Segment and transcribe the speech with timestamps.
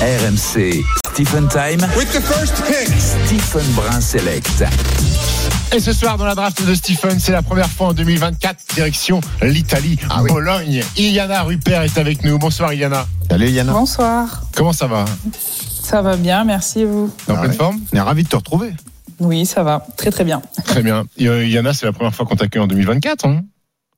[0.00, 1.80] RMC Stephen Time.
[1.96, 2.88] With the first pick.
[3.00, 4.64] Stephen Brun Select.
[5.74, 9.20] Et ce soir, dans la draft de Stephen, c'est la première fois en 2024, direction
[9.42, 10.30] l'Italie, Ah oui.
[10.30, 10.82] Bologne.
[10.96, 12.38] Iliana Rupert est avec nous.
[12.38, 13.06] Bonsoir, Iliana.
[13.28, 13.72] Salut Yana.
[13.72, 14.42] Bonsoir.
[14.54, 15.04] Comment ça va?
[15.82, 17.10] Ça va bien, merci vous?
[17.26, 17.56] T'es en Ah pleine ouais.
[17.56, 17.80] forme?
[17.92, 18.70] On est ravis de te retrouver.
[19.18, 19.84] Oui, ça va.
[19.96, 20.40] Très très bien.
[20.64, 21.04] Très bien.
[21.22, 23.26] Euh, Iliana, c'est la première fois qu'on t'accueille en 2024.
[23.26, 23.40] hein?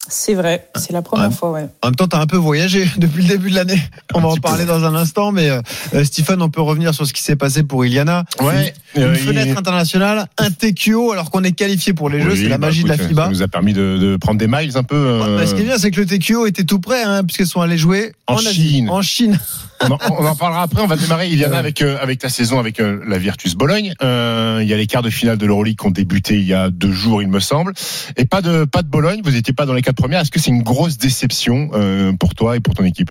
[0.09, 1.35] C'est vrai, c'est la première Ouais.
[1.35, 1.69] fois, ouais.
[1.83, 3.81] En même temps, t'as un peu voyagé depuis le début de l'année.
[4.15, 5.61] On va en parler dans un instant, mais euh,
[5.95, 8.25] euh, Stephen, on peut revenir sur ce qui s'est passé pour Iliana.
[8.41, 8.73] Ouais.
[8.97, 12.49] Une, Euh, il- fenêtre internationale, un TQO, alors qu'on est qualifié pour les Jeux, c'est
[12.49, 13.25] la bah, magie de la FIBA.
[13.25, 14.97] Ça nous a permis de, de prendre des miles un peu.
[14.97, 17.47] euh, Bah, ce qui est bien, c'est que le TQO était tout prêt, hein, puisqu'ils
[17.47, 18.91] sont allés jouer En Asie, Chine.
[18.91, 19.39] En Chine.
[19.83, 20.83] On, en, en parlera après.
[20.83, 21.59] On va démarrer, Iliana, Ouais.
[21.59, 23.93] avec, euh, avec ta saison avec euh, la Virtus Bologne.
[24.03, 26.55] Euh, il y a les quarts de finale de l'Euroleague qui ont débuté il y
[26.55, 27.73] a deux jours, il me semble.
[28.17, 29.21] Et pas de, pas de Bologne.
[29.25, 30.21] Vous n'étiez pas dans les quatre premières.
[30.21, 33.11] Est-ce que c'est une grosse déception euh, pour toi et pour ton équipe?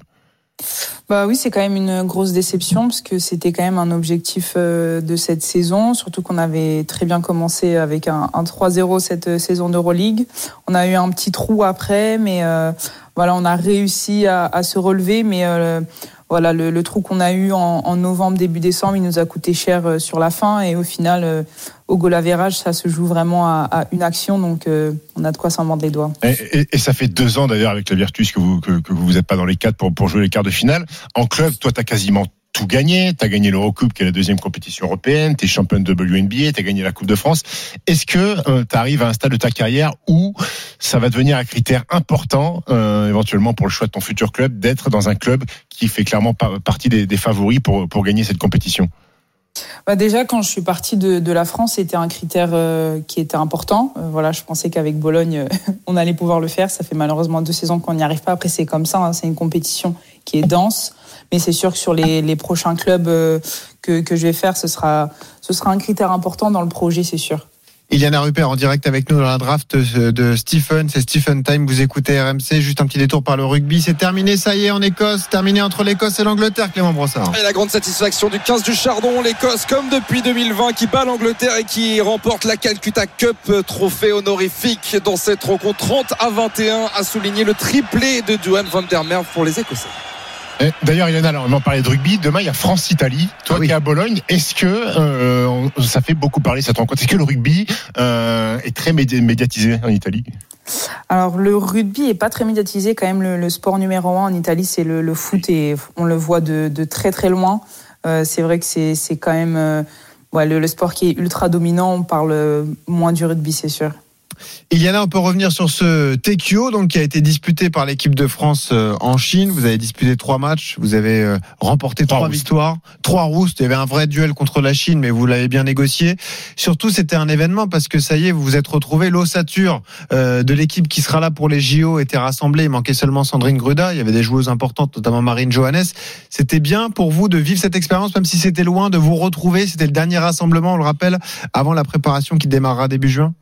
[1.08, 4.58] Bah oui, c'est quand même une grosse déception parce que c'était quand même un objectif
[4.58, 9.70] de cette saison, surtout qu'on avait très bien commencé avec un, un 3-0 cette saison
[9.70, 10.27] d'Euroleague.
[10.68, 12.41] On a eu un petit trou après, mais
[13.20, 15.81] voilà, on a réussi à, se relever, mais euh,
[16.29, 19.85] voilà, le, trou qu'on a eu en, novembre, début décembre, il nous a coûté cher
[19.85, 21.43] euh, sur la fin et au final, euh,
[21.90, 24.70] au goal average, ça se joue vraiment à, une action, donc
[25.17, 26.13] on a de quoi s'en mordre les doigts.
[26.23, 29.35] Et, ça fait deux ans d'ailleurs avec la Virtus que vous que vous n'êtes pas
[29.35, 30.85] dans les quatre pour, pour jouer les quarts de finale.
[31.13, 32.25] En club, toi, tu as quasiment
[32.60, 33.13] tout gagné.
[33.13, 35.35] Tu as gagné l'Eurocoupe, qui est la deuxième compétition européenne.
[35.38, 36.52] Tu es championne de WNBA.
[36.52, 37.43] Tu as gagné la Coupe de France.
[37.88, 40.34] Est-ce que tu arrives à un stade de ta carrière où
[40.77, 44.60] ça va devenir un critère important, euh, éventuellement pour le choix de ton futur club,
[44.60, 48.24] d'être dans un club qui fait clairement pa- partie des, des favoris pour, pour gagner
[48.26, 48.90] cette compétition?
[49.86, 53.38] Bah déjà, quand je suis partie de, la France, c'était un critère euh, qui était
[53.38, 53.94] important.
[53.98, 56.70] Euh, voilà, je pensais qu'avec Bologne, euh, on allait pouvoir le faire.
[56.70, 58.34] Ça fait malheureusement deux saisons qu'on n'y arrive pas.
[58.34, 59.00] Après, c'est comme ça.
[59.00, 60.94] hein, c'est une compétition qui est dense.
[61.32, 63.05] Mais c'est sûr que sur les, prochains clubs
[63.82, 65.12] que, je vais faire, ce sera
[65.66, 67.47] un critère important dans le projet, c'est sûr.
[67.91, 70.90] Iliana Rupert en direct avec nous dans la draft de Stephen.
[70.90, 71.66] C'est Stephen Time.
[71.66, 72.62] Vous écoutez RMC.
[72.62, 73.81] Juste un petit détour par le rugby.
[73.81, 74.38] C'est terminé.
[74.38, 75.28] Ça y est, en Écosse.
[75.30, 77.31] Terminé entre l'Écosse et l'Angleterre, Clément Brossard.
[77.40, 81.56] Et la grande satisfaction du 15 du Chardon, l'Écosse comme depuis 2020 qui bat l'Angleterre
[81.58, 87.03] et qui remporte la Calcutta Cup, trophée honorifique dans cette rencontre 30 à 21 a
[87.03, 89.88] souligné le triplé de Duane van der Merwe pour les Écossais.
[90.62, 92.18] Eh, D'ailleurs, Ilana, alors, on en parlait de rugby.
[92.18, 93.30] Demain, il y a France-Italie.
[93.46, 93.68] Toi Ah oui.
[93.68, 97.02] qui es à Bologne, est-ce que euh, ça fait beaucoup parler cette rencontre?
[97.02, 97.66] Est-ce que le rugby
[97.97, 100.24] euh, est très médi- médiatisé en Italie?
[101.08, 103.24] Alors le rugby est pas très médiatisé quand même.
[103.24, 106.42] Le, le sport numéro un en Italie, c'est le, le foot et on le voit
[106.42, 107.62] de, de très très loin.
[108.06, 109.81] Euh, c'est vrai que c'est quand même euh,
[110.34, 111.94] ouais, le, le sport qui est ultra dominant.
[111.94, 113.91] On parle moins du rugby, c'est sûr.
[114.72, 118.28] Iliana, on peut revenir sur ce TQO donc, qui a été disputé par l'équipe de
[118.28, 119.50] France euh, en Chine.
[119.50, 123.60] Vous avez disputé trois matchs, vous avez euh, remporté Trois victoires, trois roustes.
[123.60, 126.16] Il y avait un vrai duel contre la Chine, mais vous l'avez bien négocié.
[126.56, 129.82] Surtout, c'était un événement parce que ça y est, vous vous êtes retrouvé l'ossature
[130.14, 132.64] euh, de l'équipe qui sera là pour les JO était rassemblée.
[132.66, 133.94] Il manquait seulement Sandrine Gruda.
[133.94, 135.86] Il y avait des joueuses importantes, notamment Marine Johannes.
[136.30, 139.68] C'était bien pour vous de vivre cette expérience, même si c'était loin, de vous retrouver.
[139.68, 141.18] C'était le dernier rassemblement, on le rappelle,
[141.54, 143.34] avant la préparation qui démarrera début juin?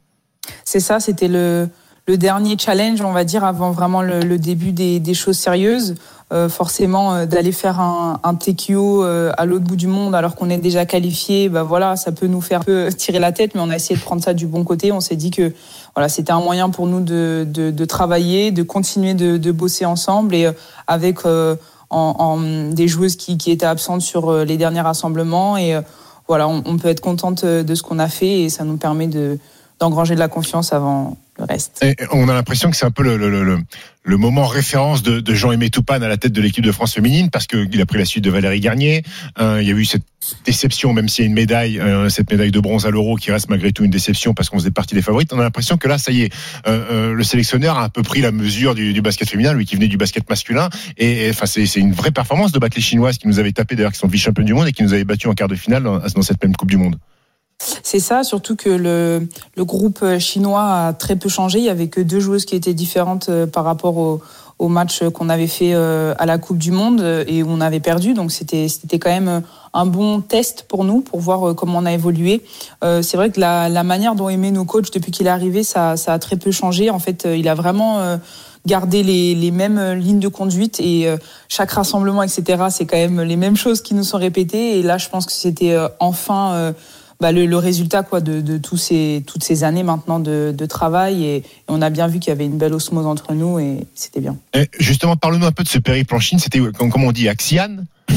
[0.65, 1.69] C'est ça, c'était le,
[2.07, 5.95] dernier challenge, on va dire, avant vraiment le, début des, choses sérieuses.
[6.33, 10.35] Euh, forcément, euh, d'aller faire un, un TQO euh, à l'autre bout du monde alors
[10.35, 13.61] qu'on est déjà qualifié, bah voilà, ça peut nous faire peu tirer la tête, mais
[13.61, 14.91] on a essayé de prendre ça du bon côté.
[14.91, 15.53] On s'est dit que
[15.95, 20.51] voilà, c'était un moyen pour nous de, travailler, de continuer de, bosser ensemble et
[20.85, 25.79] avec des joueuses qui, étaient absentes sur les derniers rassemblements et
[26.27, 29.39] voilà, on, peut être contente de ce qu'on a fait et ça nous permet de
[29.79, 31.83] d'engranger de la confiance avant le reste.
[31.83, 33.59] Et on a l'impression que c'est un peu le, le, le,
[34.03, 37.29] le- moment référence de, de Jean-Aimé Toupane à la tête de l'équipe de France féminine
[37.29, 39.03] parce qu'il a pris la suite de Valérie Garnier.
[39.39, 40.01] Euh, il y a eu cette
[40.45, 43.31] déception, même s'il y a une médaille, euh, cette médaille de bronze à l'Euro qui
[43.31, 45.31] reste malgré tout une déception parce qu'on faisait partie des favorites.
[45.31, 46.33] On a l'impression que là, ça y est,
[46.65, 49.75] euh, le sélectionneur a un peu pris la mesure du, du basket féminin, lui qui
[49.75, 50.69] venait du basket masculin.
[50.97, 53.91] Et enfin, c'est une vraie performance de battre les Chinoises qui nous avaient tapé d'ailleurs,
[53.91, 56.21] qui sont vice-championnes du monde et qui nous avaient battu en quart de finale dans
[56.23, 56.95] cette même Coupe du Monde.
[57.89, 59.29] C'est ça, surtout que le,
[59.63, 61.59] groupe chinois a très peu changé.
[61.59, 65.29] Il y avait que deux joueuses qui étaient différentes euh, par rapport au, match qu'on
[65.29, 68.13] avait fait euh, à la Coupe du Monde euh, et où on avait perdu.
[68.13, 69.41] Donc c'était c'était quand même
[69.73, 72.43] un bon test pour nous pour voir comment on a évolué.
[72.81, 76.19] C'est vrai que la, manière dont aimait nos coachs depuis qu'il est arrivé, ça, a
[76.19, 76.89] très peu changé.
[76.89, 78.19] En fait, il a vraiment
[78.65, 81.07] gardé les, mêmes lignes de conduite et
[81.47, 82.65] chaque rassemblement, etc.
[82.69, 84.77] C'est quand même les mêmes choses qui nous sont répétées.
[84.77, 86.73] Et là, je pense que c'était enfin
[87.19, 90.65] bah, le, le résultat quoi de, de tous ces, toutes ces années maintenant de, de
[90.65, 93.59] travail et, et on a bien vu qu'il y avait une belle osmose entre nous
[93.59, 94.37] et c'était bien.
[94.53, 96.39] Et justement, parle-nous un peu de ce périple en Chine.
[96.39, 97.77] C'était, comme, comme on dit, Axian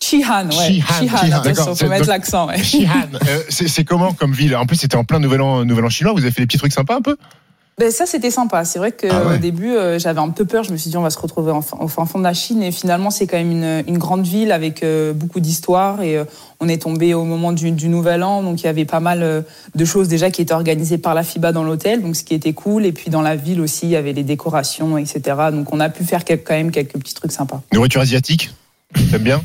[0.00, 0.52] Shihan, ouais.
[0.52, 1.78] Shihan, Shihan, Shihan, attention, d'accord.
[1.78, 2.60] faut mettre l'accent, ouais.
[2.60, 4.54] Xi'an, euh, c'est c'est comment comme ville?
[4.54, 6.12] En plus, c'était en plein nouvel an, nouvel an chinois.
[6.12, 7.16] Vous avez fait des petits trucs sympas un peu?
[7.78, 8.64] Ben, ça, c'était sympa.
[8.64, 9.38] C'est vrai qu'au Ah ouais.
[9.38, 10.64] début, euh, j'avais un peu peur.
[10.64, 12.32] Je me suis dit, on va se retrouver en fin- au fin fond de la
[12.32, 12.62] Chine.
[12.62, 16.00] Et finalement, c'est quand même une, une grande ville avec euh, beaucoup d'histoire.
[16.00, 16.24] Et euh,
[16.60, 18.42] on est tombé au moment du, du Nouvel An.
[18.42, 19.42] Donc, il y avait pas mal euh,
[19.74, 22.00] de choses déjà qui étaient organisées par la FIBA dans l'hôtel.
[22.00, 22.86] Donc, ce qui était cool.
[22.86, 25.20] Et puis, dans la ville aussi, il y avait les décorations, etc.
[25.52, 27.60] Donc, on a pu faire quand même quelques petits trucs sympas.
[27.74, 28.52] Nourriture asiatique?
[29.10, 29.42] T'aimes bien?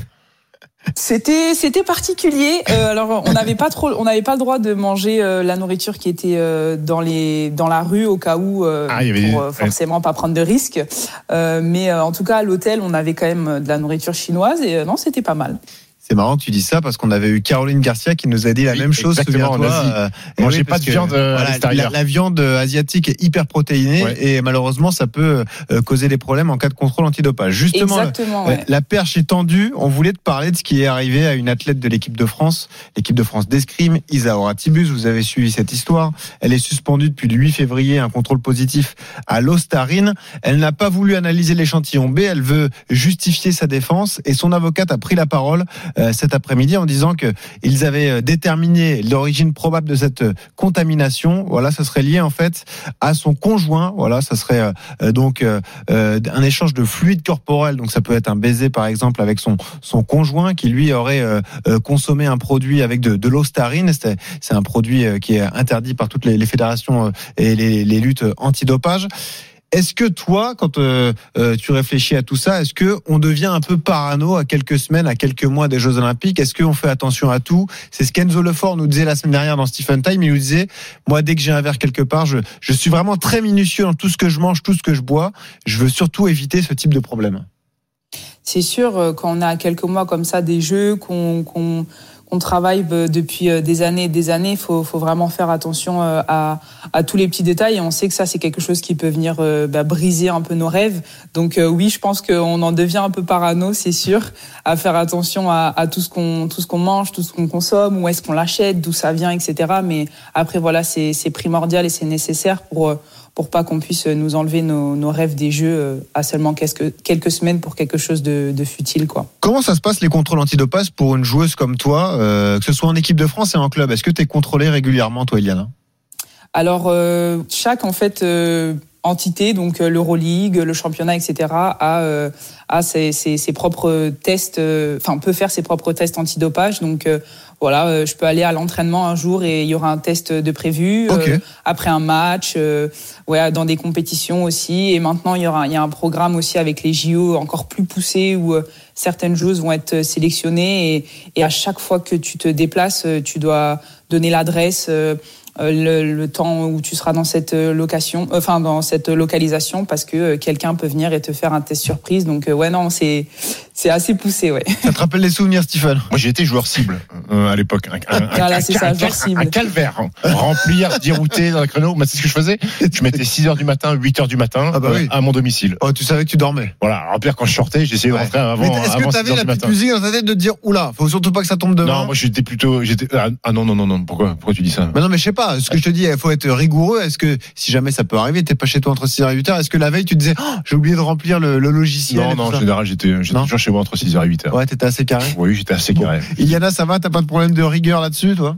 [0.96, 2.62] C'était c'était particulier.
[2.70, 5.56] Euh, alors on n'avait pas trop, on n'avait pas le droit de manger euh, la
[5.58, 9.08] nourriture qui était euh, dans les dans la rue au cas où euh, Ah, il
[9.08, 10.84] y avait pour euh, forcément pas prendre de risques.
[11.32, 14.14] Euh, mais euh, en tout cas à l'hôtel on avait quand même de la nourriture
[14.14, 15.58] chinoise et euh, non c'était pas mal.
[16.12, 18.52] C'est marrant que tu dis ça parce qu'on avait eu Caroline Garcia qui nous a
[18.52, 19.18] dit la Oui, même chose.
[19.18, 19.92] exactement, en souviens-toi, Asie.
[19.96, 20.10] euh,
[20.44, 21.90] Mangez oui, pas de que, viande, euh, à voilà, l'extérieur.
[21.90, 24.18] La, la viande asiatique est hyper protéinée Ouais.
[24.22, 27.54] et malheureusement ça peut euh, causer des problèmes en cas de contrôle antidopage.
[27.54, 28.44] Justement, Exactement.
[28.46, 28.64] euh, ouais.
[28.68, 29.72] La perche est tendue.
[29.78, 32.26] On voulait te parler de ce qui est arrivé à une athlète de l'équipe de
[32.26, 32.68] France,
[32.98, 34.90] l'équipe de France d'escrime, Isaora Tibus.
[34.90, 36.12] Vous avez suivi cette histoire.
[36.42, 38.96] Elle est suspendue depuis le 8 février, un contrôle positif
[39.28, 40.14] à l'ostarine.
[40.42, 42.20] Elle n'a pas voulu analyser l'échantillon B.
[42.20, 45.64] Elle veut justifier sa défense et son avocate a pris la parole
[46.00, 47.34] euh, cet après-midi en disant que
[47.64, 51.46] ils avaient euh, déterminé l'origine probable de cette euh, contamination.
[51.48, 52.66] Voilà, ça serait lié en fait
[53.00, 53.94] à son conjoint.
[53.96, 54.72] Voilà, ça serait euh,
[55.02, 57.76] euh, donc euh, euh, un échange de fluide corporel.
[57.76, 61.22] Donc ça peut être un baiser par exemple avec son son conjoint qui lui aurait
[61.22, 63.92] euh, euh, consommé un produit avec de, l'ostarine.
[63.94, 68.00] C'est un produit euh, qui est interdit par toutes les, fédérations euh, et les, les
[68.00, 69.08] luttes antidopage.
[69.72, 73.46] Est-ce que toi, quand euh, euh, tu réfléchis à tout ça, est-ce que on devient
[73.46, 76.40] un peu parano à quelques semaines, à quelques mois des Jeux Olympiques?
[76.42, 77.68] Est-ce qu'on fait attention à tout?
[77.90, 80.22] C'est ce qu'Enzo Lefort nous disait la semaine dernière dans Stephen Time.
[80.24, 80.68] Il nous disait,
[81.08, 83.94] moi, dès que j'ai un verre quelque part, je, je suis vraiment très minutieux dans
[83.94, 85.32] tout ce que je mange, tout ce que je bois.
[85.66, 87.46] Je veux surtout éviter ce type de problème.
[88.44, 91.86] C'est sûr, euh, quand on a quelques mois comme ça des jeux, qu'on qu'on
[92.32, 95.50] qu'on travaille euh, depuis euh, des années et des années, il faut, faut vraiment faire
[95.50, 96.60] attention euh, à,
[96.94, 97.76] à tous les petits détails.
[97.76, 100.42] Et on sait que ça, c'est quelque chose qui peut venir euh, bah, briser un
[100.42, 101.02] peu nos rêves.
[101.34, 104.22] Donc euh, oui, je pense qu'on en devient un peu parano, c'est sûr,
[104.64, 107.48] à faire attention à, à tout ce qu'on tout ce qu'on mange, tout ce qu'on
[107.48, 109.74] consomme, où est-ce qu'on l'achète, d'où ça vient, etc.
[109.84, 112.96] Mais après, voilà, c'est primordial et c'est nécessaire pour
[113.36, 117.32] pour pas qu'on puisse nous enlever nos, nos rêves des jeux euh, à seulement quelques,
[117.32, 119.28] semaines pour quelque chose de, de futile, quoi.
[119.40, 122.74] Comment ça se passe les contrôles antidopage pour une joueuse comme toi, euh, que ce
[122.74, 123.92] soit en équipe de France et en club?
[123.92, 125.70] Est-ce que tu es contrôlé régulièrement, toi, Eliana
[126.54, 132.30] Alors euh, chaque en fait euh, entité, donc euh, l'Euroleague, le championnat, etc., a, euh,
[132.70, 136.82] a ses, ses, ses propres tests, euh, enfin peut faire ses propres tests antidopage.
[136.82, 137.20] Donc euh,
[137.60, 140.32] voilà, euh, je peux aller à l'entraînement un jour et il y aura un test
[140.32, 141.28] de prévu Ok.
[141.28, 142.90] euh, après un match, euh,
[143.28, 144.94] ouais, dans des compétitions aussi.
[144.94, 147.68] Et maintenant il y aura, il y a un programme aussi avec les JO encore
[147.68, 148.62] plus poussé où euh,
[148.94, 151.06] certaines joueuses vont être sélectionnées et,
[151.36, 153.80] et à chaque fois que tu te déplaces, tu dois
[154.12, 154.90] donner l'adresse.
[155.60, 155.72] Euh,
[156.04, 159.86] le, le temps où tu seras dans cette euh, location, euh, enfin dans cette localisation,
[159.86, 162.26] parce que euh, quelqu'un peut venir et te faire un test surprise.
[162.26, 163.26] Donc euh, ouais non, c'est
[163.74, 164.64] c'est assez poussé, ouais.
[164.84, 166.00] Ça te rappelle les souvenirs, Stephen?
[166.12, 167.00] Moi, j'ai été joueur cible
[167.32, 167.88] euh, à l'époque.
[167.88, 169.42] Un, un- un- Voilà, un- c'est un- ça, un- joueur cible.
[169.42, 169.96] Un calvaire.
[170.00, 170.10] hein.
[170.24, 171.96] Remplir, dérouter dans un créneau.
[171.96, 172.60] Moi, c'est ce que je faisais.
[172.80, 175.32] Je mettais 6 heures du matin, 8 heures du matin Ah bah euh, à mon
[175.32, 175.78] domicile.
[175.82, 176.76] Oh, tu savais que tu dormais.
[176.82, 176.98] Voilà.
[176.98, 178.24] Alors, pire, quand je sortais, j'essayais de Ouais.
[178.24, 180.38] rentrer avant, Mais est-ce que 6 t'avais la petite musique dans ta tête de te
[180.38, 182.02] dire oula, faut surtout pas que ça tombe demain?
[182.02, 184.04] Non, moi, j'étais plutôt, j'étais, ah, ah, non, non, non, non.
[184.06, 184.90] Pourquoi, pourquoi tu dis ça?
[184.94, 185.41] Mais non, mais je sais pas.
[185.60, 187.02] Ce que je te dis, il faut être rigoureux.
[187.02, 189.60] Est-ce que si jamais ça peut arriver, t'es pas chez toi entre 6h et 8h,
[189.60, 192.36] est-ce que la veille tu disais, oh, j'ai oublié de remplir le, le logiciel Non,
[192.36, 194.52] non, en général, j'étais, toujours chez moi entre 6h et 8h.
[194.54, 195.26] Ouais, t'étais assez carré?
[195.38, 196.02] Oui, j'étais assez Bon.
[196.02, 196.20] carré.
[196.38, 197.00] Iliana, ça va?
[197.00, 198.56] T'as pas de problème de rigueur là-dessus, toi?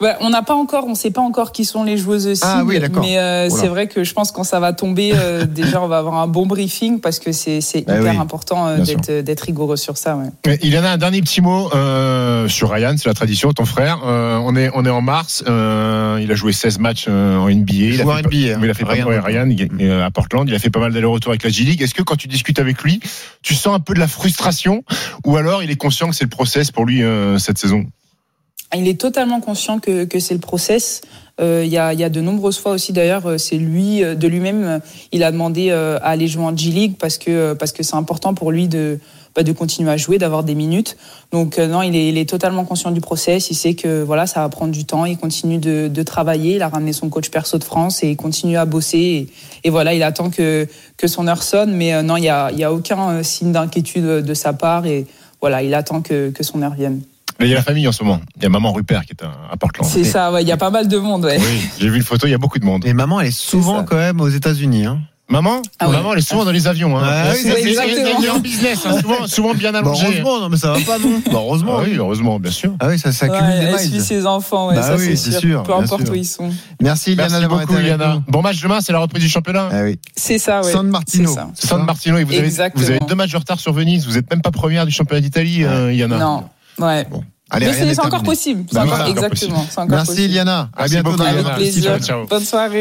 [0.00, 2.62] Ouais, on n'a pas encore, on sait pas encore qui sont les joueuses cibles, Ah
[2.66, 3.04] oui, d'accord.
[3.04, 5.86] mais euh, c'est vrai que je pense que quand ça va tomber, euh, déjà on
[5.86, 9.22] va avoir un bon briefing parce que c'est Bah hyper oui, important euh, d'être euh,
[9.22, 10.16] d'être rigoureux sur ça.
[10.16, 10.30] Ouais.
[10.46, 13.52] Mais Il y en a un dernier petit mot euh, sur Ryan, c'est la tradition,
[13.52, 14.00] ton frère.
[14.04, 15.44] Euh, on est on est en mars.
[15.48, 17.72] euh, il a joué 16 matchs euh, en NBA.
[17.74, 19.04] Il a fait, NBA, pas- il a fait Ryan.
[19.04, 20.48] pas, ouais, Ryan il- euh, à Portland.
[20.48, 21.80] Il a fait pas mal d'allers-retours avec la G League.
[21.82, 23.00] Est-ce que quand tu discutes avec lui,
[23.42, 24.84] tu sens un peu de la frustration,
[25.24, 27.84] ou alors il est conscient que c'est le process pour lui euh, cette saison?
[28.74, 31.02] Il est totalement conscient que, que c'est le process.
[31.40, 34.80] Euh, Il y, a, y a de nombreuses fois aussi d'ailleurs, c'est lui de lui-même,
[35.12, 37.96] il a demandé euh, à aller jouer en G League parce que parce que c'est
[37.96, 38.98] important pour lui de
[39.34, 40.96] bah, de continuer à jouer, d'avoir des minutes.
[41.32, 43.50] Donc euh, non, il est, il est totalement conscient du process.
[43.50, 45.04] Il sait que voilà, ça va prendre du temps.
[45.04, 46.56] Il continue de, de travailler.
[46.56, 48.98] Il a ramené son coach perso de France et il continue à bosser.
[48.98, 49.28] Et,
[49.64, 51.74] et voilà, il attend que que son heure sonne.
[51.74, 54.52] Mais euh, non, il y a il y a aucun euh, signe d'inquiétude de sa
[54.52, 55.06] part et
[55.40, 57.02] voilà, il attend que que son heure vienne.
[57.40, 58.20] Mais il y a la famille en ce moment.
[58.36, 59.88] Il y a maman Rupert qui est à, Portland.
[59.90, 61.38] C'est ça, ouais, il y a pas mal de monde, ouais.
[61.40, 62.26] Oui, j'ai vu une photo.
[62.26, 62.84] Il y a beaucoup de monde.
[62.84, 64.84] Et maman, elle est souvent quand même aux États-Unis.
[64.86, 65.00] Hein.
[65.32, 65.96] Maman, Ah ouais.
[65.96, 66.98] maman, elle est souvent dans les avions.
[66.98, 67.02] Hein.
[67.06, 70.04] Ah oui, C'est- en business, hein, souvent, souvent bien Bon, allongée.
[70.08, 71.76] heureusement, non, mais ça va pas, non Bon, Heureusement.
[71.78, 72.74] Ah oui, heureusement, bien sûr.
[72.80, 75.16] Ah oui, ça, ça Ouais, cumule des elle suit ses enfants, ouais, Bah ça oui,
[75.16, 75.40] c'est sûr.
[75.40, 76.12] sûr, Peu importe sûr.
[76.12, 76.50] où ils sont.
[76.82, 78.22] Merci, Iliana, Merci d'avoir beaucoup, été nous.
[78.28, 79.70] Bon match demain, c'est la reprise du championnat.
[79.72, 79.98] Ah oui.
[80.14, 80.70] C'est ça, ouais.
[80.70, 81.32] San Martino.
[81.34, 81.48] Ça.
[81.54, 82.84] San Martino, et vous avez, Exactement.
[82.84, 84.06] vous avez deux matchs de retard sur Venise.
[84.06, 86.18] Vous n'êtes même pas première du championnat d'Italie, euh, Yana.
[86.18, 86.44] Non,
[86.78, 87.06] ouais.
[87.54, 88.64] Allez, Mais rien c'est encore possible.
[88.72, 89.66] Bah oui, exactement.
[89.86, 90.24] Merci.
[90.24, 90.70] Iliana.
[90.74, 91.98] À bientôt beaucoup, dans les Avec plaisir.
[92.30, 92.70] Bonne soirée.